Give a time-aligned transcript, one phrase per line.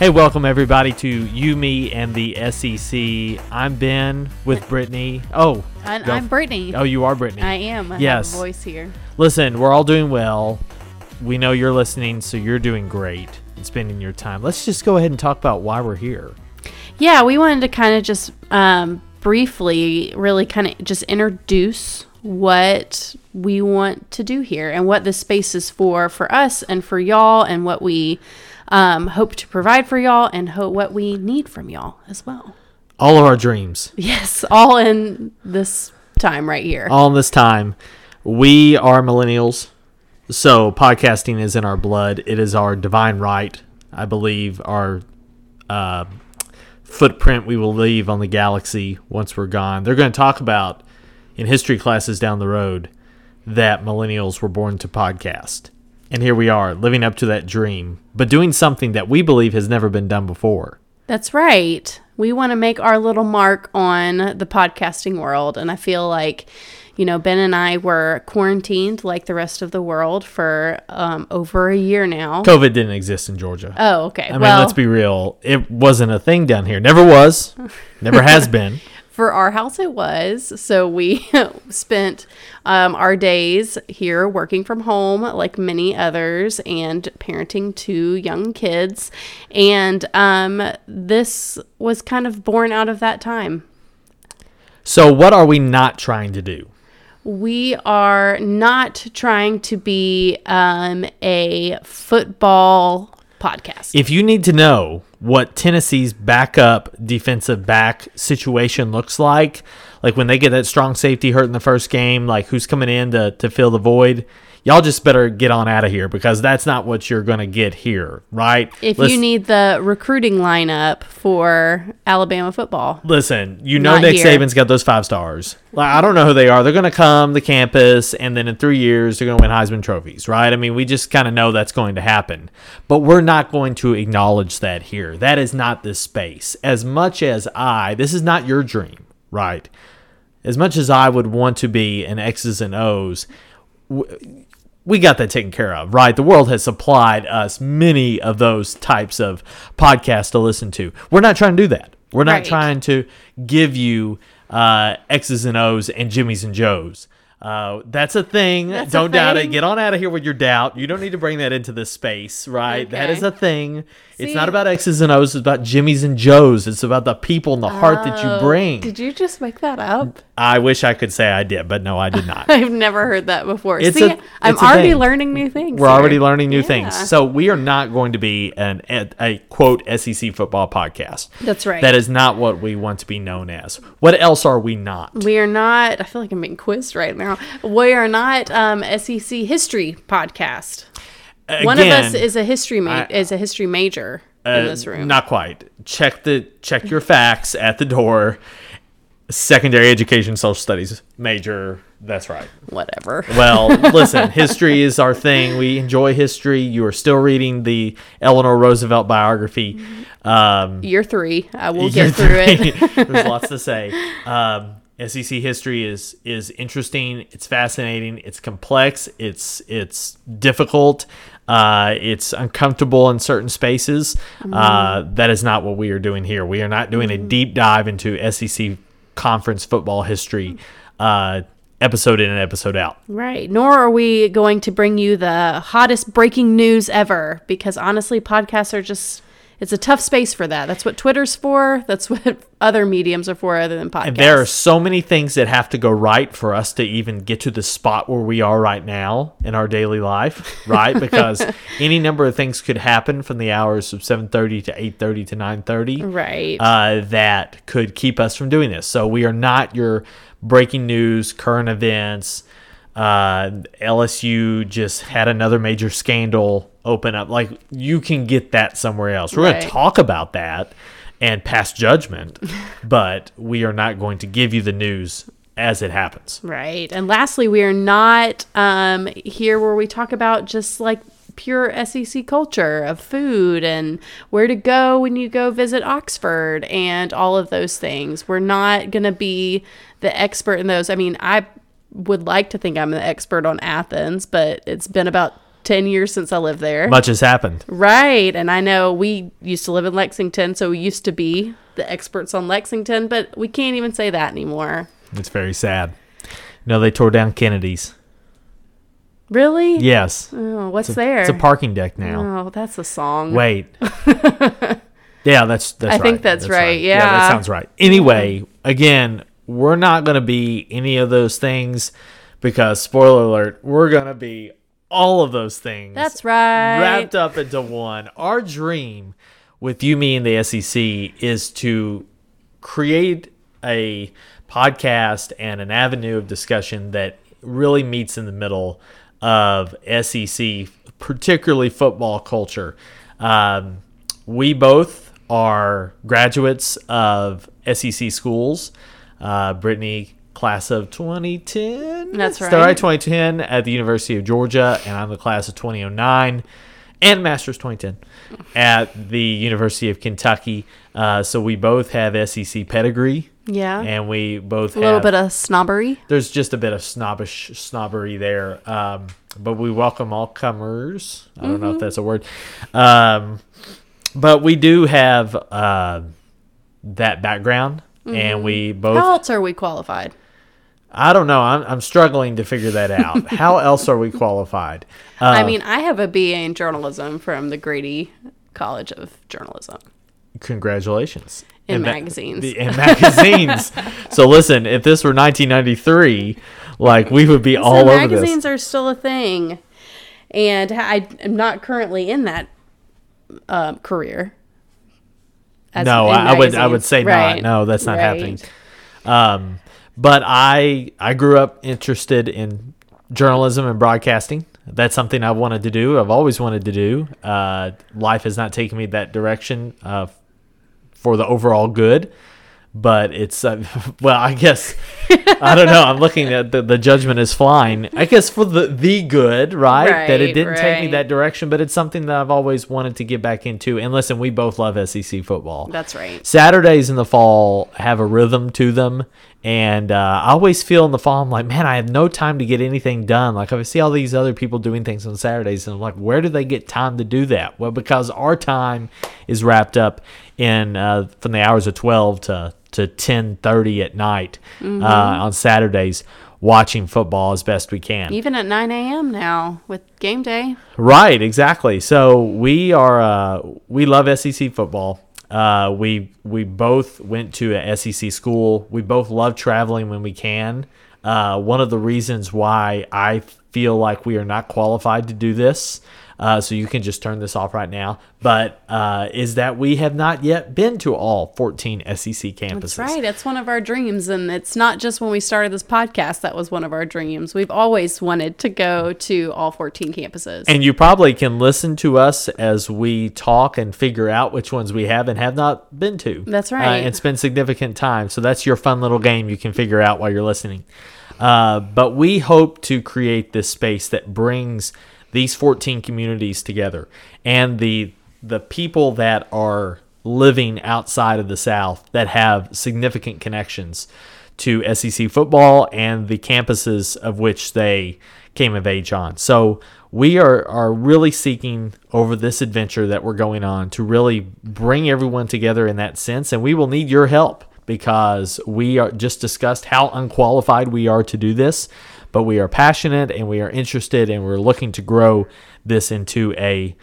[0.00, 3.38] Hey, welcome everybody to You, Me, and the SEC.
[3.52, 5.20] I'm Ben with Brittany.
[5.34, 6.74] Oh, go- I'm Brittany.
[6.74, 7.42] Oh, you are Brittany.
[7.42, 7.92] I am.
[7.92, 8.34] I Yes.
[8.34, 8.90] voice here.
[9.18, 10.58] Listen, we're all doing well.
[11.22, 14.42] We know you're listening, so you're doing great and spending your time.
[14.42, 16.30] Let's just go ahead and talk about why we're here.
[16.96, 23.14] Yeah, we wanted to kind of just um, briefly, really kind of just introduce what
[23.34, 26.98] we want to do here and what this space is for for us and for
[26.98, 28.18] y'all and what we
[28.70, 32.54] um, hope to provide for y'all and hope what we need from y'all as well.
[32.98, 36.86] All of our dreams, Yes, all in this time right here.
[36.90, 37.74] all in this time.
[38.24, 39.68] We are millennials,
[40.30, 42.22] so podcasting is in our blood.
[42.26, 43.60] It is our divine right,
[43.92, 45.00] I believe, our
[45.70, 46.04] uh,
[46.84, 49.84] footprint we will leave on the galaxy once we're gone.
[49.84, 50.82] They're going to talk about
[51.36, 52.90] in history classes down the road
[53.46, 55.70] that millennials were born to podcast.
[56.10, 59.52] And here we are, living up to that dream, but doing something that we believe
[59.52, 60.80] has never been done before.
[61.06, 62.00] That's right.
[62.16, 65.56] We want to make our little mark on the podcasting world.
[65.56, 66.48] And I feel like,
[66.96, 71.26] you know, Ben and I were quarantined like the rest of the world for um,
[71.30, 72.42] over a year now.
[72.42, 73.74] COVID didn't exist in Georgia.
[73.78, 74.28] Oh, okay.
[74.28, 75.38] I mean, let's be real.
[75.42, 76.78] It wasn't a thing down here.
[76.78, 77.54] Never was.
[78.00, 78.80] Never has been.
[79.20, 80.58] For our house, it was.
[80.58, 81.28] So we
[81.68, 82.26] spent
[82.64, 89.10] um, our days here working from home, like many others, and parenting two young kids.
[89.50, 93.62] And um, this was kind of born out of that time.
[94.84, 96.70] So, what are we not trying to do?
[97.22, 103.90] We are not trying to be um, a football podcast.
[103.94, 109.62] If you need to know what Tennessee's backup defensive back situation looks like,
[110.02, 112.88] like when they get that strong safety hurt in the first game, like who's coming
[112.88, 114.24] in to, to fill the void,
[114.64, 117.46] y'all just better get on out of here because that's not what you're going to
[117.46, 118.72] get here, right?
[118.82, 124.26] if Let's- you need the recruiting lineup for Alabama football, Listen, you know Nick here.
[124.26, 125.56] Saban's got those five stars.
[125.72, 126.62] Like I don't know who they are.
[126.62, 129.50] They're going to come to campus, and then in three years they're going to win
[129.50, 130.52] Heisman trophies, right?
[130.52, 132.50] I mean, we just kind of know that's going to happen,
[132.88, 135.16] but we're not going to acknowledge that here.
[135.16, 136.56] That is not this space.
[136.64, 139.68] As much as I, this is not your dream, right?
[140.42, 143.26] As much as I would want to be an X's and O's,
[143.90, 144.44] w-
[144.86, 146.16] we got that taken care of, right?
[146.16, 149.44] The world has supplied us many of those types of
[149.76, 150.90] podcasts to listen to.
[151.10, 151.94] We're not trying to do that.
[152.12, 152.44] We're not Right.
[152.44, 153.04] trying to
[153.46, 154.18] give you
[154.48, 157.06] uh, X's and O's and Jimmy's and Joe's.
[157.40, 158.68] Uh, that's a thing.
[158.68, 159.50] That's don't doubt it.
[159.50, 160.76] Get on out of here with your doubt.
[160.76, 162.88] You don't need to bring that into this space, right?
[162.90, 163.12] That Okay.
[163.16, 163.84] is a thing.
[164.22, 165.34] It's not about X's and O's.
[165.34, 166.66] It's about Jimmy's and Joe's.
[166.66, 168.80] It's about the people and the heart that you Oh, bring.
[168.80, 170.20] Did you just make that up?
[170.38, 172.46] I wish I could say I did, but no, I did not.
[172.50, 173.78] I've never heard that before.
[173.80, 175.80] It's See, a- I'm already learning new things.
[175.80, 176.94] We're already learning new things.
[177.08, 181.28] So we are not going to be an a, a quote SEC football podcast.
[181.40, 181.82] That's right.
[181.82, 183.76] That is not what we want to be known as.
[183.98, 185.24] What else are we not?
[185.24, 186.00] We are not.
[186.00, 187.38] I feel like I'm being quizzed right now.
[187.62, 190.84] We are not um, SEC history podcast.
[191.62, 194.86] One of us is a history ma- I- is a history major in uh, this
[194.86, 195.06] room.
[195.08, 195.70] Not quite.
[195.84, 198.38] Check the check your facts at the door.
[199.28, 201.80] Secondary education, social studies major.
[202.00, 202.48] That's right.
[202.70, 203.24] Whatever.
[203.30, 205.56] Well, listen, history is our thing.
[205.56, 206.60] We enjoy history.
[206.62, 209.80] You are still reading the Eleanor Roosevelt biography.
[210.24, 211.48] Um, Year three.
[211.54, 212.94] I will get through it.
[213.08, 213.92] There's lots to say.
[214.26, 217.26] Um, SEC history is is interesting.
[217.30, 218.18] It's fascinating.
[218.18, 219.08] It's complex.
[219.20, 221.06] It's it's difficult.
[221.50, 224.16] Uh, it's uncomfortable in certain spaces.
[224.52, 226.46] Uh, that is not what we are doing here.
[226.46, 228.78] We are not doing a deep dive into SEC
[229.16, 230.58] conference football history.
[231.00, 231.42] Uh,
[231.80, 232.98] episode in and episode out.
[233.08, 233.50] Right.
[233.50, 238.72] Nor are we going to bring you the hottest breaking news ever because honestly, podcasts
[238.74, 239.22] are just,
[239.60, 240.66] it's a tough space for that.
[240.66, 241.84] That's what Twitter's for.
[241.86, 244.08] That's what other mediums are for other than podcasts.
[244.08, 247.20] And there are so many things that have to go right for us to even
[247.20, 250.98] get to the spot where we are right now in our daily life, right?
[251.10, 251.42] Because
[251.78, 256.14] any number of things could happen from the hours of 7:30 to 8:30 to 9:30
[256.14, 256.56] right.
[256.60, 258.86] uh, that could keep us from doing this.
[258.86, 260.04] So we are not your
[260.42, 262.44] breaking news, current events.
[262.94, 267.28] Uh, LSU just had another major scandal open up.
[267.28, 269.36] Like you can get that somewhere else.
[269.36, 270.72] We're going to talk about that
[271.20, 272.38] and pass judgment,
[272.84, 276.40] but we are not going to give you the news as it happens.
[276.42, 276.90] Right.
[276.90, 281.00] And lastly, we are not um, here where we talk about just like
[281.36, 283.98] pure SEC culture of food and
[284.30, 288.26] where to go when you go visit Oxford and all of those things.
[288.26, 289.64] We're not going to be
[290.00, 290.90] the expert in those.
[290.90, 291.46] I mean, I
[291.92, 296.12] would like to think I'm the expert on Athens, but it's been about 10 years
[296.12, 296.88] since I lived there.
[296.88, 297.64] Much has happened.
[297.68, 298.34] Right.
[298.34, 301.90] And I know we used to live in Lexington, so we used to be the
[301.90, 304.88] experts on Lexington, but we can't even say that anymore.
[305.12, 305.94] It's very sad.
[306.66, 307.94] No, they tore down Kennedy's.
[309.30, 309.78] Really?
[309.78, 310.30] Yes.
[310.32, 311.20] Oh, what's It's a, there?
[311.20, 312.46] It's a parking deck now.
[312.46, 313.32] Oh, that's a song.
[313.32, 313.66] Wait.
[315.24, 316.02] yeah, that's that's I right.
[316.02, 316.98] think that's right, that yeah.
[316.98, 317.68] Yeah, that sounds right.
[317.78, 321.92] Anyway, again, we're not going to be any of those things
[322.40, 324.50] because spoiler alert, we're going to be
[324.90, 325.94] all of those things.
[325.94, 326.80] That's right.
[326.80, 328.08] Wrapped up into one.
[328.16, 329.14] Our dream
[329.60, 332.06] with you, me, and the SEC is to
[332.60, 333.32] create
[333.62, 334.12] a
[334.48, 338.80] podcast and an avenue of discussion that really meets in the middle
[339.22, 340.66] of SEC,
[340.98, 342.76] particularly football culture.
[343.18, 343.78] Um,
[344.26, 348.72] we both are graduates of SEC schools.
[349.20, 352.12] Uh, Brittany, class of 2010.
[352.12, 352.76] That's right, right.
[352.76, 356.42] 2010 at the University of Georgia, and I'm the class of 2009
[357.02, 357.98] and Masters 2010
[358.54, 360.64] at the University of Kentucky.
[360.94, 363.80] Uh, so we both have SEC pedigree, Yeah.
[363.82, 365.98] and we both a little have- bit of snobbery.
[366.08, 368.60] there's just a bit of snobbish snobbery there.
[368.68, 369.08] Um,
[369.38, 371.28] but we welcome all comers.
[371.38, 371.62] I don't Mm-hmm.
[371.64, 372.24] know if that's a word.
[372.72, 373.40] Um,
[374.14, 376.00] but we do have uh,
[376.82, 378.96] that background, and we both.
[378.96, 379.04] Mm-hmm.
[379.04, 380.14] How else are we qualified?
[380.92, 381.40] I don't know.
[381.40, 383.26] I'm, I'm struggling to figure that out.
[383.32, 384.86] How else are we qualified?
[385.20, 388.12] Uh, I mean, I have a BA in journalism from the Grady
[388.54, 389.78] College of Journalism.
[390.40, 391.44] congratulations.
[391.68, 392.40] In magazines.
[392.42, 393.70] the- in magazines.
[394.10, 396.36] so listen, if this were 1993,
[396.80, 399.58] like we would be all so over magazines are still a thing,
[400.32, 402.48] and I am not currently in that
[403.48, 404.34] um, career.
[405.72, 407.36] as- No, I, I would I would say Right.
[407.36, 407.42] not.
[407.42, 408.00] No, that's not Right.
[408.00, 408.38] happening.
[409.04, 409.60] Um,
[409.96, 412.74] but I I grew up interested in
[413.12, 414.46] journalism and broadcasting.
[414.66, 415.98] That's something I wanted to do.
[415.98, 417.08] I've always wanted to do.
[417.22, 420.06] Uh, life has not taken me that direction uh,
[420.92, 422.12] for the overall good.
[422.72, 423.64] But it's uh,
[424.00, 424.76] well, I guess
[425.10, 425.82] I don't know.
[425.82, 427.88] I'm looking at the, the judgment is flying.
[427.96, 430.06] I guess for the the good, right?
[430.06, 433.04] that it didn't take me that direction, but it's something that I've always wanted to
[433.04, 433.80] get back into.
[433.80, 435.66] And listen, we both love SEC football.
[435.66, 436.24] That's right.
[436.24, 439.04] Saturdays in the fall have a rhythm to them.
[439.42, 442.38] And uh, I always feel in the fall, I'm like, man, I have no time
[442.40, 443.34] to get anything done.
[443.34, 446.20] Like, I see all these other people doing things on Saturdays, and I'm like, where
[446.20, 447.58] do they get time to do that?
[447.58, 448.90] Well, because our time
[449.26, 450.02] is wrapped up
[450.36, 456.04] in uh, from the hours of 12 to, to 10.30 at night uh, on Saturdays,
[456.42, 458.12] watching football as best we can.
[458.12, 459.10] Even at 9 a.m.
[459.10, 460.56] now with game day.
[460.76, 461.80] Right, exactly.
[461.80, 465.00] So we are uh, we love SEC football.
[465.30, 468.66] Uh, we we both went to a SEC school.
[468.70, 470.66] We both love traveling when we can.
[471.04, 473.20] Uh, one of the reasons why I
[473.52, 475.80] feel like we are not qualified to do this,
[476.20, 479.76] uh, so you can just turn this off right now, but uh, is that we
[479.76, 482.60] have not yet been to all 14 SEC campuses.
[482.60, 483.02] That's right.
[483.02, 484.08] It's one of our dreams.
[484.08, 487.32] And it's not just when we started this podcast that was one of our dreams.
[487.34, 490.44] We've always wanted to go to all 14 campuses.
[490.46, 494.74] And you probably can listen to us as we talk and figure out which ones
[494.74, 496.22] we have and have not been to.
[496.26, 496.76] That's Uh, right.
[496.84, 498.10] and spend significant time.
[498.10, 500.64] So that's your fun little game you can figure out while you're listening.
[501.18, 504.72] Uh, but we hope to create this space that brings
[505.12, 506.88] these 14 communities together
[507.24, 513.88] and the the people that are living outside of the South that have significant connections
[514.38, 517.98] to SEC football and the campuses of which they
[518.34, 519.16] came of age on.
[519.16, 519.60] So
[519.92, 524.88] we are, are really seeking over this adventure that we're going on to really bring
[524.88, 526.32] everyone together in that sense.
[526.32, 531.02] And we will need your help because we are just discussed how unqualified we are
[531.02, 531.68] to do this,
[532.12, 535.26] but we are passionate and we are interested and we're looking to grow
[535.64, 536.76] this into a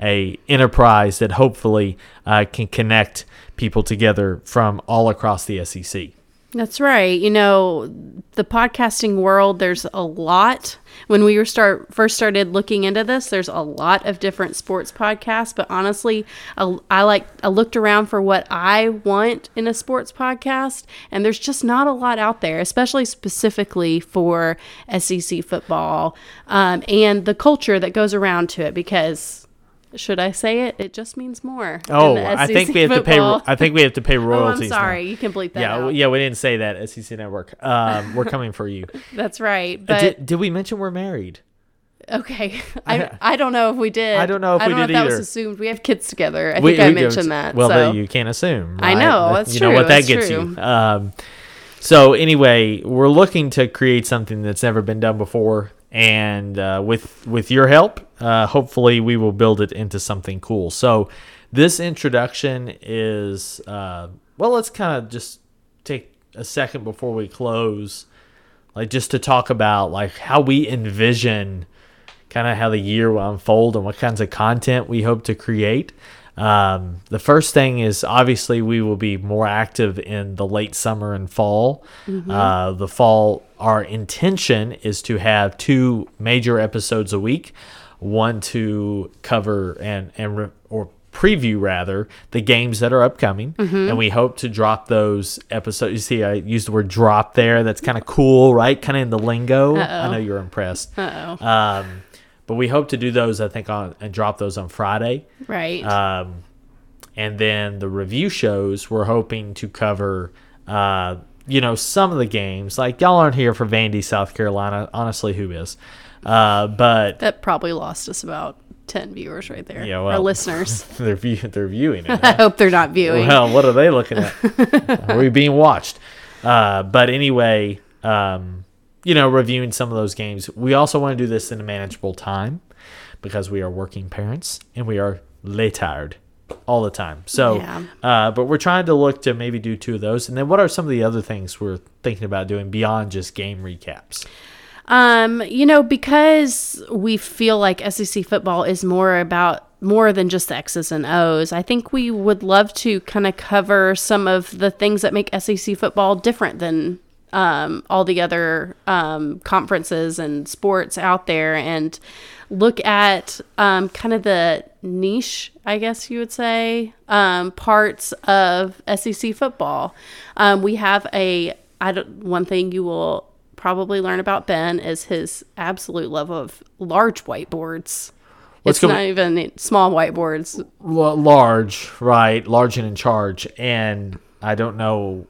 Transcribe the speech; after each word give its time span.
a 0.00 0.36
enterprise 0.48 1.20
that 1.20 1.32
hopefully 1.32 1.96
uh, 2.26 2.44
can 2.52 2.66
connect 2.66 3.24
people 3.56 3.82
together 3.82 4.40
from 4.44 4.80
all 4.86 5.08
across 5.08 5.44
the 5.44 5.64
SEC. 5.64 6.10
That's 6.54 6.80
right. 6.80 7.20
You 7.20 7.30
know, 7.30 7.88
the 8.32 8.44
podcasting 8.44 9.16
world, 9.16 9.58
there's 9.58 9.86
a 9.92 10.02
lot. 10.02 10.78
When 11.08 11.24
we 11.24 11.36
were 11.36 11.44
start 11.44 11.92
first 11.92 12.16
started 12.16 12.52
looking 12.52 12.84
into 12.84 13.02
this, 13.02 13.28
there's 13.28 13.48
a 13.48 13.58
lot 13.58 14.06
of 14.06 14.20
different 14.20 14.54
sports 14.54 14.92
podcasts. 14.92 15.54
But 15.54 15.66
honestly, 15.68 16.24
I, 16.56 16.76
I 16.90 17.02
like 17.02 17.26
I 17.42 17.48
looked 17.48 17.74
around 17.76 18.06
for 18.06 18.22
what 18.22 18.46
I 18.50 18.88
want 18.88 19.50
in 19.56 19.66
a 19.66 19.74
sports 19.74 20.12
podcast, 20.12 20.84
and 21.10 21.24
there's 21.24 21.40
just 21.40 21.64
not 21.64 21.88
a 21.88 21.92
lot 21.92 22.20
out 22.20 22.40
there, 22.40 22.60
especially 22.60 23.04
specifically 23.04 23.98
for 23.98 24.56
SEC 24.96 25.44
football 25.44 26.16
um, 26.46 26.84
and 26.86 27.24
the 27.24 27.34
culture 27.34 27.80
that 27.80 27.92
goes 27.92 28.14
around 28.14 28.48
to 28.50 28.62
it. 28.62 28.74
Because 28.74 29.43
should 29.96 30.18
I 30.18 30.30
say 30.32 30.62
it? 30.68 30.74
It 30.78 30.92
just 30.92 31.16
means 31.16 31.42
more. 31.44 31.80
Oh, 31.88 32.16
I 32.16 32.46
think 32.46 32.74
we 32.74 32.80
have 32.82 32.90
football. 32.90 33.40
to 33.40 33.44
pay. 33.46 33.52
I 33.52 33.56
think 33.56 33.74
we 33.74 33.82
have 33.82 33.92
to 33.94 34.02
pay 34.02 34.16
Oh, 34.18 34.22
royalties. 34.24 34.70
I'm 34.72 34.76
now. 34.76 34.76
sorry. 34.76 35.02
You 35.08 35.16
can 35.16 35.32
bleep 35.32 35.52
that 35.54 35.60
Yeah, 35.60 35.76
out. 35.76 35.94
yeah, 35.94 36.06
we 36.08 36.18
didn't 36.18 36.36
say 36.38 36.58
that. 36.58 36.88
SEC 36.88 37.18
Network. 37.18 37.54
Um, 37.60 38.14
we're 38.14 38.24
coming 38.24 38.52
for 38.52 38.66
you. 38.68 38.86
That's 39.12 39.40
right. 39.40 39.78
Uh, 39.80 39.84
But 39.86 40.00
did, 40.00 40.26
did 40.26 40.36
we 40.36 40.50
mention 40.50 40.78
we're 40.78 40.90
married? 40.90 41.40
Okay. 42.10 42.60
I, 42.86 43.16
I 43.20 43.36
don't 43.36 43.52
know 43.52 43.70
if 43.70 43.76
we 43.76 43.88
did. 43.90 44.18
I 44.18 44.26
don't 44.26 44.40
know 44.40 44.56
if 44.56 44.62
I 44.62 44.66
we 44.66 44.72
don't 44.72 44.80
know 44.80 44.86
did 44.88 44.92
if 44.92 44.98
that 44.98 45.04
was 45.06 45.14
either. 45.14 45.22
assumed. 45.22 45.58
We 45.58 45.68
have 45.68 45.82
kids 45.82 46.08
together. 46.08 46.54
I 46.54 46.60
We- 46.60 46.72
think 46.72 46.82
I 46.82 46.88
we 46.88 46.94
do. 46.96 47.00
mentioned 47.02 47.30
that. 47.30 47.54
Well, 47.54 47.68
so. 47.70 47.92
you 47.92 48.06
can't 48.06 48.28
assume. 48.28 48.78
I 48.82 48.94
know, 48.94 49.28
That- 49.28 49.32
that's 49.46 49.54
you 49.54 49.60
know 49.60 49.70
what 49.70 49.82
true, 49.82 49.88
that 49.88 49.94
that's 49.94 50.06
gets 50.08 50.26
true. 50.28 50.50
you. 50.50 50.58
Um, 50.58 51.12
so 51.80 52.12
anyway, 52.14 52.82
we're 52.82 53.08
looking 53.08 53.50
to 53.50 53.68
create 53.68 54.06
something 54.06 54.42
that's 54.42 54.62
never 54.62 54.80
been 54.82 55.00
done 55.00 55.18
before, 55.18 55.70
and 55.94 56.58
uh, 56.58 56.82
with 56.84 57.24
with 57.24 57.52
your 57.52 57.68
help, 57.68 58.00
uh, 58.20 58.48
hopefully 58.48 58.98
we 58.98 59.16
will 59.16 59.32
build 59.32 59.60
it 59.60 59.70
into 59.70 60.00
something 60.00 60.40
cool. 60.40 60.70
So 60.70 61.08
this 61.52 61.78
introduction 61.78 62.76
is 62.82 63.60
uh, 63.60 64.08
well. 64.36 64.50
Let's 64.50 64.70
kind 64.70 65.02
of 65.02 65.08
just 65.08 65.40
take 65.84 66.12
a 66.34 66.44
second 66.44 66.82
before 66.82 67.14
we 67.14 67.28
close, 67.28 68.06
like 68.74 68.90
just 68.90 69.12
to 69.12 69.20
talk 69.20 69.50
about 69.50 69.92
like 69.92 70.18
how 70.18 70.40
we 70.40 70.68
envision 70.68 71.64
kind 72.28 72.48
of 72.48 72.58
how 72.58 72.68
the 72.70 72.78
year 72.78 73.12
will 73.12 73.30
unfold 73.30 73.76
and 73.76 73.84
what 73.84 73.96
kinds 73.96 74.20
of 74.20 74.28
content 74.30 74.88
we 74.88 75.02
hope 75.02 75.22
to 75.22 75.34
create. 75.36 75.92
Um, 76.36 77.00
the 77.10 77.18
first 77.20 77.54
thing 77.54 77.78
is 77.78 78.02
obviously 78.02 78.60
we 78.60 78.80
will 78.82 78.96
be 78.96 79.16
more 79.16 79.46
active 79.46 79.98
in 80.00 80.34
the 80.34 80.46
late 80.46 80.74
summer 80.74 81.14
and 81.14 81.30
fall. 81.30 81.84
Uh, 82.28 82.72
the 82.72 82.88
fall, 82.88 83.44
our 83.60 83.82
intention 83.82 84.72
is 84.72 85.00
to 85.02 85.18
have 85.18 85.56
two 85.56 86.08
major 86.18 86.58
episodes 86.58 87.12
a 87.12 87.20
week, 87.20 87.52
one 88.00 88.40
to 88.40 89.10
cover 89.22 89.72
and 89.80 90.10
and 90.18 90.36
re- 90.36 90.48
or 90.70 90.88
preview 91.12 91.60
rather 91.60 92.08
the 92.32 92.40
games 92.40 92.80
that 92.80 92.92
are 92.92 93.00
upcoming, 93.04 93.54
and 93.56 93.96
we 93.96 94.08
hope 94.08 94.36
to 94.38 94.48
drop 94.48 94.88
those 94.88 95.38
episodes. 95.52 95.92
You 95.92 95.98
see, 95.98 96.24
I 96.24 96.32
used 96.34 96.66
the 96.66 96.72
word 96.72 96.88
drop 96.88 97.34
there. 97.34 97.62
That's 97.62 97.80
kind 97.80 97.96
of 97.96 98.04
cool, 98.04 98.52
right? 98.52 98.80
Kind 98.82 98.96
of 98.96 99.02
in 99.02 99.10
the 99.10 99.18
lingo. 99.20 99.76
I 99.76 99.82
Uh-oh. 99.82 100.10
know 100.10 100.18
you're 100.18 100.38
impressed. 100.38 100.98
Uh 100.98 101.36
oh. 101.40 101.46
Um, 101.46 102.02
but 102.46 102.54
we 102.54 102.68
hope 102.68 102.88
to 102.88 102.96
do 102.96 103.10
those, 103.10 103.40
I 103.40 103.48
think, 103.48 103.70
on 103.70 103.94
and 104.00 104.12
drop 104.12 104.38
those 104.38 104.58
on 104.58 104.68
Friday. 104.68 105.26
Right. 105.46 105.82
Um, 105.84 106.44
and 107.16 107.38
then 107.38 107.78
the 107.78 107.88
review 107.88 108.28
shows, 108.28 108.90
we're 108.90 109.04
hoping 109.04 109.54
to 109.54 109.68
cover, 109.68 110.32
uh, 110.66 111.16
you 111.46 111.60
know, 111.60 111.74
some 111.74 112.10
of 112.12 112.18
the 112.18 112.26
games. 112.26 112.76
Like 112.78 113.00
y'all 113.00 113.16
aren't 113.16 113.36
here 113.36 113.54
for 113.54 113.66
Vandy, 113.66 114.02
South 114.02 114.34
Carolina. 114.34 114.90
Honestly, 114.92 115.32
who 115.32 115.50
is? 115.50 115.76
Uh, 116.24 116.66
but 116.66 117.18
that 117.20 117.42
probably 117.42 117.72
lost 117.72 118.08
us 118.08 118.24
about 118.24 118.58
10 118.86 119.14
viewers 119.14 119.50
right 119.50 119.64
there. 119.66 119.84
Yeah, 119.84 120.00
well. 120.00 120.22
listeners. 120.22 120.82
they're 120.98 121.16
view- 121.16 121.36
they're 121.36 121.68
viewing 121.68 122.06
it. 122.06 122.20
I 122.24 122.32
hope 122.32 122.56
they're 122.56 122.70
not 122.70 122.90
viewing. 122.90 123.26
well, 123.26 123.52
what 123.52 123.64
are 123.64 123.72
they 123.72 123.90
looking 123.90 124.18
at? 124.18 125.10
are 125.10 125.18
we 125.18 125.28
being 125.28 125.52
watched? 125.52 125.98
Uh, 126.42 126.82
but 126.82 127.10
anyway, 127.10 127.80
um, 128.02 128.63
you 129.04 129.14
know, 129.14 129.28
reviewing 129.28 129.70
some 129.72 129.90
of 129.90 129.94
those 129.96 130.14
games. 130.14 130.48
We 130.56 130.74
also 130.74 130.98
want 130.98 131.16
to 131.16 131.24
do 131.24 131.28
this 131.28 131.52
in 131.52 131.60
a 131.60 131.64
manageable 131.64 132.14
time 132.14 132.60
because 133.22 133.50
we 133.50 133.60
are 133.62 133.70
working 133.70 134.08
parents 134.08 134.60
and 134.74 134.86
we 134.86 134.98
are 134.98 135.20
lay 135.42 135.70
tired 135.70 136.16
all 136.66 136.82
the 136.82 136.90
time. 136.90 137.22
So, 137.26 137.56
Yeah. 137.56 137.82
uh, 138.02 138.30
but 138.30 138.44
we're 138.44 138.58
trying 138.58 138.86
to 138.86 138.94
look 138.94 139.22
to 139.22 139.34
maybe 139.34 139.58
do 139.58 139.76
two 139.76 139.94
of 139.96 140.00
those. 140.00 140.28
And 140.28 140.36
then 140.36 140.48
what 140.48 140.60
are 140.60 140.68
some 140.68 140.84
of 140.84 140.90
the 140.90 141.02
other 141.02 141.22
things 141.22 141.60
we're 141.60 141.80
thinking 142.02 142.24
about 142.24 142.48
doing 142.48 142.70
beyond 142.70 143.12
just 143.12 143.34
game 143.34 143.62
recaps? 143.62 144.26
Um, 144.86 145.42
you 145.42 145.64
know, 145.64 145.82
because 145.82 146.82
we 146.90 147.16
feel 147.16 147.58
like 147.58 147.80
SEC 147.90 148.24
football 148.26 148.64
is 148.64 148.84
more 148.84 149.18
about 149.18 149.68
more 149.80 150.12
than 150.12 150.28
just 150.28 150.48
the 150.48 150.56
X's 150.56 150.92
and 150.92 151.06
O's. 151.06 151.52
I 151.52 151.62
think 151.62 151.92
we 151.92 152.10
would 152.10 152.42
love 152.42 152.72
to 152.74 153.00
kind 153.00 153.26
of 153.26 153.36
cover 153.36 153.94
some 153.94 154.26
of 154.28 154.58
the 154.58 154.70
things 154.70 155.00
that 155.02 155.12
make 155.14 155.30
SEC 155.38 155.76
football 155.76 156.16
different 156.16 156.58
than 156.58 156.98
um, 157.34 157.84
all 157.90 158.04
the 158.04 158.20
other 158.20 158.76
um, 158.86 159.40
conferences 159.40 160.18
and 160.18 160.48
sports 160.48 160.96
out 160.96 161.26
there, 161.26 161.54
and 161.54 161.98
look 162.48 162.84
at 162.84 163.40
um, 163.58 163.88
kind 163.90 164.14
of 164.14 164.22
the 164.22 164.64
niche, 164.82 165.52
I 165.66 165.78
guess 165.78 166.10
you 166.10 166.20
would 166.20 166.32
say, 166.32 166.94
um, 167.08 167.52
parts 167.52 168.12
of 168.24 168.80
SEC 168.96 169.34
football. 169.34 169.94
Um, 170.36 170.62
we 170.62 170.76
have 170.76 171.06
a 171.12 171.54
I 171.80 171.92
don't, 171.92 172.24
one 172.24 172.44
thing 172.44 172.72
you 172.72 172.82
will 172.82 173.28
probably 173.56 174.00
learn 174.00 174.20
about 174.20 174.46
Ben 174.46 174.78
is 174.78 175.04
his 175.04 175.44
absolute 175.56 176.10
love 176.10 176.30
of 176.30 176.62
large 176.78 177.24
whiteboards. 177.24 178.12
Let's 178.64 178.78
it's 178.78 178.80
go- 178.80 178.88
not 178.88 179.02
even 179.02 179.52
small 179.58 179.90
whiteboards. 179.90 180.58
L- 180.82 181.16
large, 181.16 181.90
right? 182.00 182.46
Large 182.46 182.78
and 182.78 182.86
in 182.86 182.94
charge. 182.94 183.46
And 183.58 184.18
I 184.40 184.54
don't 184.54 184.76
know. 184.76 185.26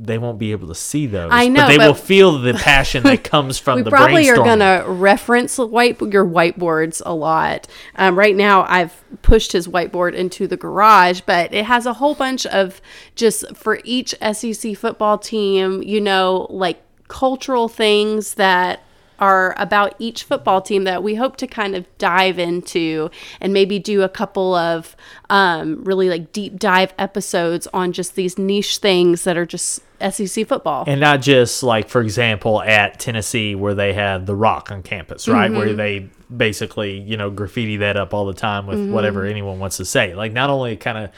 They 0.00 0.18
won't 0.18 0.38
be 0.38 0.52
able 0.52 0.68
to 0.68 0.74
see 0.74 1.06
those. 1.06 1.30
I 1.32 1.48
know, 1.48 1.62
but 1.62 1.68
they 1.68 1.76
but- 1.76 1.86
will 1.88 1.94
feel 1.94 2.38
the 2.38 2.54
passion 2.62 3.02
that 3.02 3.24
comes 3.24 3.58
from 3.58 3.78
the. 3.78 3.80
We 3.80 3.84
the 3.84 3.90
probably 3.90 4.30
are 4.30 4.36
going 4.36 4.60
to 4.60 4.84
reference 4.86 5.58
white 5.58 6.00
your 6.00 6.24
whiteboards 6.24 7.02
a 7.04 7.14
lot. 7.14 7.66
Um, 7.96 8.18
right 8.18 8.36
now, 8.36 8.64
I've 8.68 9.02
pushed 9.22 9.52
his 9.52 9.66
whiteboard 9.66 10.14
into 10.14 10.46
the 10.46 10.56
garage, 10.56 11.22
but 11.22 11.52
it 11.52 11.64
has 11.64 11.86
a 11.86 11.94
whole 11.94 12.14
bunch 12.14 12.46
of 12.46 12.80
just 13.14 13.56
for 13.56 13.80
each 13.84 14.14
SEC 14.32 14.76
football 14.76 15.18
team, 15.18 15.82
you 15.82 16.00
know, 16.00 16.46
like 16.50 16.80
cultural 17.08 17.68
things 17.68 18.34
that 18.34 18.82
are 19.20 19.54
about 19.58 19.94
each 19.98 20.22
football 20.24 20.60
team 20.62 20.84
that 20.84 21.02
we 21.02 21.14
hope 21.16 21.36
to 21.36 21.46
kind 21.46 21.74
of 21.74 21.84
dive 21.98 22.38
into 22.38 23.10
and 23.40 23.52
maybe 23.52 23.78
do 23.78 24.02
a 24.02 24.08
couple 24.08 24.54
of 24.54 24.94
um, 25.30 25.82
really 25.84 26.08
like 26.08 26.32
deep 26.32 26.58
dive 26.58 26.94
episodes 26.98 27.66
on 27.74 27.92
just 27.92 28.14
these 28.14 28.38
niche 28.38 28.78
things 28.78 29.24
that 29.24 29.36
are 29.36 29.46
just 29.46 29.80
SEC 30.10 30.46
football. 30.46 30.84
and 30.86 31.00
not 31.00 31.20
just 31.20 31.62
like 31.64 31.88
for 31.88 32.00
example 32.00 32.62
at 32.62 33.00
Tennessee 33.00 33.56
where 33.56 33.74
they 33.74 33.92
have 33.92 34.26
the 34.26 34.36
rock 34.36 34.70
on 34.70 34.82
campus, 34.82 35.26
right? 35.26 35.50
Where 35.50 35.66
Mm-hmm. 35.66 35.76
they 35.76 36.08
basically, 36.36 36.98
you 37.00 37.16
know, 37.16 37.30
graffiti 37.30 37.78
that 37.78 37.96
up 37.96 38.14
all 38.14 38.26
the 38.26 38.34
time 38.34 38.66
with 38.66 38.78
Mm-hmm. 38.78 38.92
whatever 38.92 39.24
anyone 39.24 39.58
wants 39.58 39.78
to 39.78 39.84
say. 39.84 40.14
Like 40.14 40.32
not 40.32 40.50
only 40.50 40.76
kind 40.76 40.98
of 40.98 41.10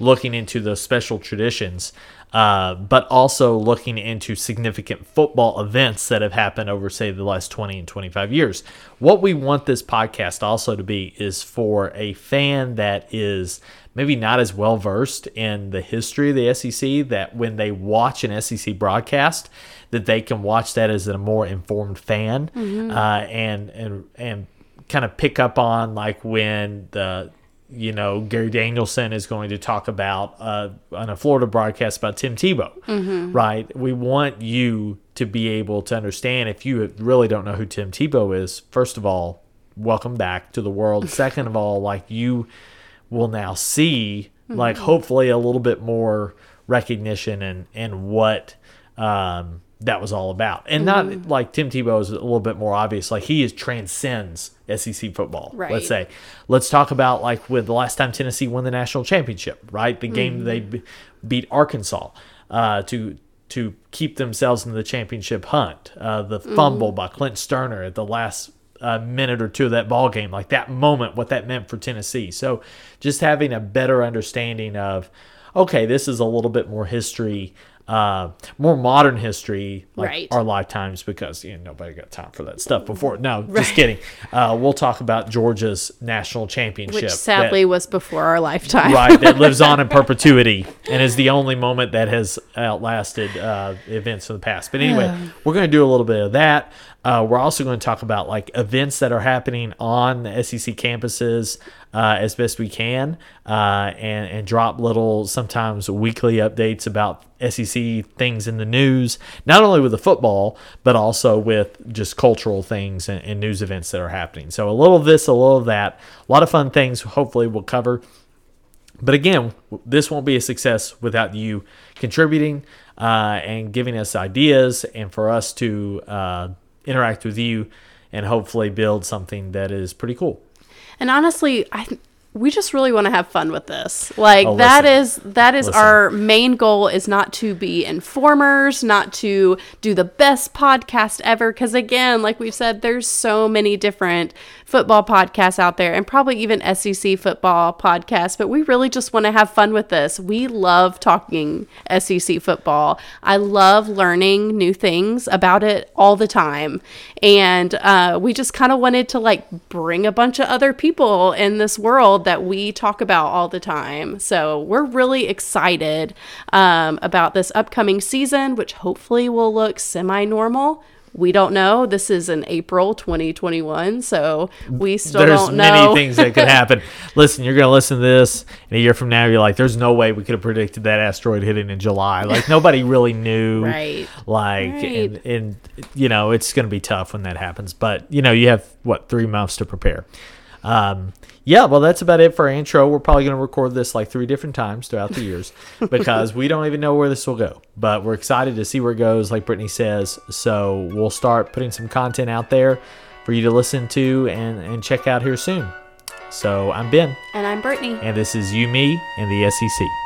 looking 0.00 0.34
into 0.34 0.58
the 0.60 0.74
special 0.74 1.20
traditions, 1.20 1.92
uh, 2.34 2.74
but 2.74 3.06
also 3.10 3.56
looking 3.56 3.96
into 3.96 4.34
significant 4.34 5.06
football 5.06 5.60
events 5.60 6.08
that 6.08 6.20
have 6.20 6.32
happened 6.32 6.68
over, 6.68 6.90
say, 6.90 7.12
the 7.12 7.22
last 7.22 7.52
20 7.52 7.78
and 7.78 7.86
25 7.86 8.32
years. 8.32 8.64
What 8.98 9.22
we 9.22 9.34
want 9.34 9.66
this 9.66 9.84
podcast 9.84 10.42
also 10.42 10.74
to 10.74 10.82
be 10.82 11.14
is 11.16 11.44
for 11.44 11.92
a 11.94 12.14
fan 12.14 12.74
that 12.74 13.06
is 13.14 13.60
maybe 13.94 14.16
not 14.16 14.40
as 14.40 14.52
well 14.52 14.76
versed 14.76 15.28
in 15.28 15.70
the 15.70 15.80
history 15.80 16.30
of 16.30 16.36
the 16.36 16.52
SEC 16.52 17.08
that 17.08 17.36
when 17.36 17.54
they 17.54 17.70
watch 17.70 18.24
an 18.24 18.42
SEC 18.42 18.76
broadcast, 18.80 19.48
that 19.92 20.06
they 20.06 20.20
can 20.20 20.42
watch 20.42 20.74
that 20.74 20.90
as 20.90 21.06
a 21.06 21.16
more 21.16 21.46
informed 21.46 22.00
fan 22.00 22.50
uh, 22.90 23.26
and 23.30 23.70
and 23.70 24.04
and 24.16 24.46
kind 24.88 25.04
of 25.04 25.16
pick 25.16 25.38
up 25.38 25.56
on 25.56 25.94
like 25.94 26.24
when 26.24 26.88
the 26.90 27.30
you 27.70 27.92
know 27.92 28.20
Gary 28.20 28.50
Danielson 28.50 29.12
is 29.12 29.26
going 29.26 29.48
to 29.50 29.58
talk 29.58 29.88
about 29.88 30.34
uh, 30.38 30.70
on 30.92 31.10
a 31.10 31.16
Florida 31.16 31.46
broadcast 31.46 31.98
about 31.98 32.16
Tim 32.16 32.36
Tebow, 32.36 32.72
right? 33.32 33.74
We 33.76 33.92
want 33.92 34.42
you 34.42 34.98
to 35.14 35.26
be 35.26 35.48
able 35.48 35.82
to 35.82 35.96
understand 35.96 36.48
if 36.48 36.66
you 36.66 36.86
really 36.98 37.28
don't 37.28 37.44
know 37.44 37.54
who 37.54 37.66
Tim 37.66 37.90
Tebow 37.90 38.36
is. 38.36 38.60
First 38.70 38.96
of 38.96 39.06
all, 39.06 39.42
welcome 39.76 40.14
back 40.14 40.52
to 40.52 40.62
the 40.62 40.70
world. 40.70 41.08
Second 41.24 41.46
of 41.46 41.56
all, 41.56 41.80
like 41.80 42.04
you 42.10 42.46
will 43.10 43.28
now 43.28 43.54
see 43.54 44.30
like 44.48 44.76
hopefully 44.76 45.28
a 45.30 45.38
little 45.38 45.60
bit 45.60 45.80
more 45.82 46.34
recognition 46.66 47.42
and 47.42 47.66
and 47.74 48.04
what 48.08 48.56
um 48.96 49.62
that 49.84 50.00
was 50.00 50.12
all 50.12 50.30
about. 50.30 50.64
And 50.68 50.84
not 50.84 51.26
like 51.28 51.52
tim 51.52 51.70
tebow 51.70 52.00
is 52.00 52.10
a 52.10 52.14
little 52.14 52.40
bit 52.40 52.56
more 52.56 52.74
obvious. 52.74 53.10
Like 53.10 53.24
he 53.24 53.42
is 53.42 53.52
transcends 53.52 54.50
sec 54.76 55.14
football 55.14 55.52
Right. 55.54 55.70
let's 55.72 55.86
say. 55.88 56.08
Let's 56.48 56.68
talk 56.70 56.90
about 56.90 57.22
like 57.22 57.48
with 57.50 57.66
the 57.66 57.74
last 57.74 57.96
time 57.96 58.12
tennessee 58.12 58.48
won 58.48 58.64
the 58.64 58.70
national 58.70 59.04
championship 59.04 59.68
right? 59.70 59.98
The 59.98 60.08
game 60.08 60.44
they 60.44 60.60
b- 60.60 60.82
beat 61.26 61.46
arkansas 61.50 62.10
uh 62.50 62.82
to 62.82 63.18
to 63.50 63.74
keep 63.90 64.16
themselves 64.16 64.64
in 64.66 64.72
the 64.72 64.82
championship 64.82 65.44
hunt. 65.46 65.92
Uh 65.98 66.22
the 66.22 66.40
fumble 66.40 66.92
by 66.92 67.08
Clint 67.08 67.34
Stoerner 67.36 67.86
at 67.86 67.94
the 67.94 68.04
last 68.04 68.50
a 68.80 68.98
minute 69.00 69.40
or 69.40 69.48
two 69.48 69.66
of 69.66 69.70
that 69.70 69.88
ball 69.88 70.08
game, 70.10 70.30
like 70.30 70.48
that 70.50 70.68
moment, 70.70 71.14
what 71.16 71.28
that 71.28 71.46
meant 71.46 71.68
for 71.68 71.76
Tennessee. 71.78 72.30
So 72.30 72.60
just 73.00 73.20
having 73.22 73.50
a 73.52 73.60
better 73.60 74.02
understanding 74.04 74.76
of, 74.76 75.10
okay, 75.56 75.86
this 75.86 76.06
is 76.06 76.20
a 76.20 76.24
little 76.24 76.50
bit 76.50 76.68
more 76.68 76.84
history, 76.84 77.54
uh, 77.86 78.30
more 78.56 78.76
modern 78.76 79.16
history, 79.18 79.84
like 79.96 80.08
Right. 80.08 80.28
our 80.30 80.42
lifetimes, 80.42 81.02
because 81.02 81.44
you 81.44 81.56
know 81.58 81.64
nobody 81.64 81.92
got 81.94 82.10
time 82.10 82.30
for 82.32 82.42
that 82.44 82.60
stuff 82.60 82.86
before. 82.86 83.18
No, 83.18 83.42
just 83.42 83.74
kidding. 83.74 83.98
Uh, 84.32 84.56
we'll 84.58 84.72
talk 84.72 85.00
about 85.00 85.28
Georgia's 85.28 85.92
national 86.00 86.46
championship, 86.46 86.94
which 86.94 87.10
that- 87.10 87.16
sadly 87.18 87.64
was 87.64 87.86
before 87.86 88.24
our 88.24 88.40
lifetime. 88.40 88.92
right 88.92 89.20
that 89.20 89.38
lives 89.38 89.60
on 89.60 89.80
in 89.80 89.88
perpetuity 90.00 90.66
and 90.90 91.02
is 91.02 91.16
the 91.16 91.28
only 91.30 91.54
moment 91.54 91.92
that 91.92 92.08
has 92.08 92.38
outlasted 92.56 93.36
uh, 93.36 93.74
events 93.86 94.30
in 94.30 94.36
the 94.36 94.40
past 94.40 94.72
but 94.72 94.80
anyway 94.80 95.14
we're 95.44 95.52
going 95.54 95.64
to 95.64 95.70
do 95.70 95.84
a 95.84 95.86
little 95.90 96.06
bit 96.06 96.20
of 96.22 96.32
that 96.32 96.72
uh, 97.04 97.26
we're 97.28 97.38
also 97.38 97.64
going 97.64 97.78
to 97.78 97.84
talk 97.84 98.02
about 98.02 98.28
like 98.28 98.50
events 98.54 98.98
that 98.98 99.12
are 99.12 99.20
happening 99.20 99.74
on 99.78 100.22
the 100.22 100.42
sec 100.42 100.74
campuses 100.76 101.58
uh, 101.92 102.16
as 102.18 102.34
best 102.34 102.58
we 102.58 102.68
can 102.68 103.18
uh, 103.46 103.92
and, 103.98 104.30
and 104.30 104.46
drop 104.46 104.80
little 104.80 105.26
sometimes 105.26 105.90
weekly 105.90 106.36
updates 106.36 106.86
about 106.86 107.24
sec 107.50 108.06
things 108.16 108.48
in 108.48 108.56
the 108.56 108.64
news 108.64 109.18
not 109.44 109.62
only 109.62 109.80
with 109.80 109.92
the 109.92 109.98
football 109.98 110.56
but 110.82 110.96
also 110.96 111.38
with 111.38 111.92
just 111.92 112.16
cultural 112.16 112.62
things 112.62 113.08
and, 113.08 113.22
and 113.24 113.38
news 113.38 113.60
events 113.60 113.90
that 113.90 114.00
are 114.00 114.08
happening. 114.08 114.50
So 114.50 114.68
a 114.68 114.72
little 114.72 114.96
of 114.96 115.04
this 115.04 115.26
a 115.26 115.32
little 115.32 115.58
of 115.58 115.66
that 115.66 116.00
a 116.26 116.32
lot 116.32 116.42
of 116.42 116.50
fun 116.50 116.70
things 116.70 117.02
hopefully 117.02 117.46
we'll 117.46 117.62
cover. 117.62 118.00
But 119.02 119.14
again, 119.14 119.52
this 119.84 120.08
won't 120.08 120.24
be 120.24 120.36
a 120.36 120.40
success 120.40 121.00
without 121.02 121.34
you 121.34 121.64
contributing 121.96 122.64
uh, 122.96 123.40
and 123.42 123.72
giving 123.72 123.98
us 123.98 124.14
ideas 124.14 124.84
and 124.84 125.12
for 125.12 125.30
us 125.30 125.52
to 125.54 126.00
uh, 126.06 126.48
interact 126.84 127.24
with 127.24 127.38
you 127.38 127.68
and 128.12 128.26
hopefully 128.26 128.70
build 128.70 129.04
something 129.04 129.52
that 129.52 129.70
is 129.70 129.92
pretty 129.92 130.14
cool. 130.14 130.40
And 131.00 131.10
honestly, 131.10 131.66
I 131.72 131.86
we 132.34 132.50
just 132.50 132.74
really 132.74 132.90
want 132.90 133.04
to 133.04 133.12
have 133.12 133.28
fun 133.28 133.52
with 133.52 133.68
this. 133.68 134.16
Like 134.18 134.46
Oh, 134.46 134.56
that 134.56 134.84
is 134.84 135.16
that 135.24 135.54
is 135.54 135.66
Listen. 135.66 135.80
our 135.80 136.10
main 136.10 136.56
goal 136.56 136.88
is 136.88 137.06
not 137.06 137.32
to 137.34 137.54
be 137.54 137.84
informers, 137.84 138.82
not 138.82 139.12
to 139.14 139.56
do 139.80 139.94
the 139.94 140.04
best 140.04 140.52
podcast 140.52 141.20
ever 141.22 141.52
cuz 141.52 141.74
again, 141.74 142.22
like 142.22 142.40
we've 142.40 142.54
said 142.54 142.82
there's 142.82 143.06
so 143.06 143.48
many 143.48 143.76
different 143.76 144.34
football 144.64 145.04
podcasts 145.04 145.60
out 145.60 145.76
there 145.76 145.94
and 145.94 146.06
probably 146.06 146.36
even 146.36 146.60
SEC 146.74 147.16
football 147.16 147.72
podcasts, 147.72 148.36
but 148.36 148.48
we 148.48 148.62
really 148.62 148.88
just 148.88 149.12
want 149.12 149.24
to 149.24 149.30
have 149.30 149.50
fun 149.50 149.72
with 149.72 149.88
this. 149.88 150.18
We 150.18 150.48
love 150.48 150.98
talking 150.98 151.68
SEC 151.98 152.42
football. 152.42 152.98
I 153.22 153.36
love 153.36 153.88
learning 153.88 154.56
new 154.56 154.74
things 154.74 155.28
about 155.30 155.62
it 155.62 155.92
all 155.94 156.16
the 156.16 156.26
time. 156.26 156.82
And 157.22 157.76
uh, 157.76 158.18
we 158.20 158.32
just 158.34 158.52
kind 158.52 158.72
of 158.72 158.80
wanted 158.80 159.08
to 159.10 159.20
like 159.20 159.48
bring 159.68 160.04
a 160.06 160.12
bunch 160.12 160.40
of 160.40 160.46
other 160.48 160.72
people 160.72 161.32
in 161.32 161.58
this 161.58 161.78
world 161.78 162.23
that 162.24 162.44
we 162.44 162.72
talk 162.72 163.00
about 163.00 163.26
all 163.26 163.48
the 163.48 163.60
time. 163.60 164.18
So 164.18 164.60
we're 164.60 164.84
really 164.84 165.28
excited 165.28 166.14
um, 166.52 166.98
about 167.02 167.34
this 167.34 167.52
upcoming 167.54 168.00
season, 168.00 168.56
which 168.56 168.72
hopefully 168.74 169.28
will 169.28 169.52
look 169.54 169.78
semi 169.78 170.24
normal. 170.24 170.82
We 171.16 171.30
don't 171.30 171.54
know. 171.54 171.86
This 171.86 172.10
is 172.10 172.28
in 172.28 172.44
April 172.48 172.92
2021, 172.92 174.02
so 174.02 174.50
we 174.68 174.98
still 174.98 175.24
there's 175.24 175.38
don't 175.38 175.56
know. 175.56 175.62
many 175.62 175.94
things 175.94 176.16
that 176.16 176.34
could 176.34 176.48
happen. 176.48 176.82
listen, 177.14 177.44
you're 177.44 177.54
gonna 177.54 177.70
listen 177.70 177.98
to 177.98 178.02
this, 178.02 178.44
and 178.68 178.78
a 178.78 178.80
year 178.80 178.94
from 178.94 179.10
now, 179.10 179.26
you're 179.26 179.38
like, 179.38 179.54
"There's 179.54 179.76
no 179.76 179.92
way 179.92 180.10
we 180.10 180.24
could 180.24 180.32
have 180.32 180.42
predicted 180.42 180.82
that 180.84 180.98
asteroid 180.98 181.44
hitting 181.44 181.70
in 181.70 181.78
July." 181.78 182.24
Like 182.24 182.48
nobody 182.48 182.82
really 182.82 183.12
knew. 183.28 183.64
Right. 183.64 184.08
Like, 184.26 184.72
Right. 184.72 184.82
And, 184.82 185.16
and 185.24 185.56
you 185.94 186.08
know, 186.08 186.32
it's 186.32 186.52
gonna 186.52 186.66
be 186.66 186.80
tough 186.80 187.12
when 187.12 187.22
that 187.22 187.36
happens. 187.36 187.74
But 187.74 188.12
you 188.12 188.20
know, 188.20 188.32
you 188.32 188.48
have 188.48 188.66
what 188.82 189.08
three 189.08 189.26
months 189.26 189.54
to 189.58 189.64
prepare. 189.64 190.04
Um, 190.64 191.12
yeah, 191.44 191.64
well, 191.66 191.80
that's 191.80 192.02
about 192.02 192.20
it 192.20 192.34
for 192.34 192.48
our 192.48 192.54
intro. 192.54 192.88
We're 192.88 192.98
probably 193.00 193.24
going 193.24 193.36
to 193.36 193.40
record 193.40 193.74
this 193.74 193.94
like 193.94 194.08
three 194.08 194.26
different 194.26 194.54
times 194.54 194.88
throughout 194.88 195.10
the 195.12 195.22
years 195.22 195.52
because 195.90 196.34
we 196.34 196.48
don't 196.48 196.66
even 196.66 196.80
know 196.80 196.94
where 196.94 197.08
this 197.08 197.26
will 197.26 197.36
go. 197.36 197.60
But 197.76 198.02
we're 198.04 198.14
excited 198.14 198.56
to 198.56 198.64
see 198.64 198.80
where 198.80 198.92
it 198.92 198.96
goes, 198.96 199.30
like 199.30 199.46
Brittany 199.46 199.68
says. 199.68 200.18
So 200.30 200.88
we'll 200.92 201.10
start 201.10 201.52
putting 201.52 201.70
some 201.70 201.88
content 201.88 202.30
out 202.30 202.50
there 202.50 202.80
for 203.24 203.32
you 203.32 203.42
to 203.42 203.50
listen 203.50 203.88
to 203.88 204.28
and, 204.28 204.58
and 204.58 204.82
check 204.82 205.06
out 205.06 205.22
here 205.22 205.36
soon. 205.36 205.68
So 206.30 206.72
I'm 206.72 206.90
Ben, 206.90 207.16
And 207.34 207.46
I'm 207.46 207.60
Brittany. 207.60 207.98
and 208.02 208.16
this 208.16 208.34
is 208.34 208.52
You, 208.52 208.66
Me, 208.68 209.00
and 209.18 209.30
the 209.30 209.50
SEC. 209.50 210.03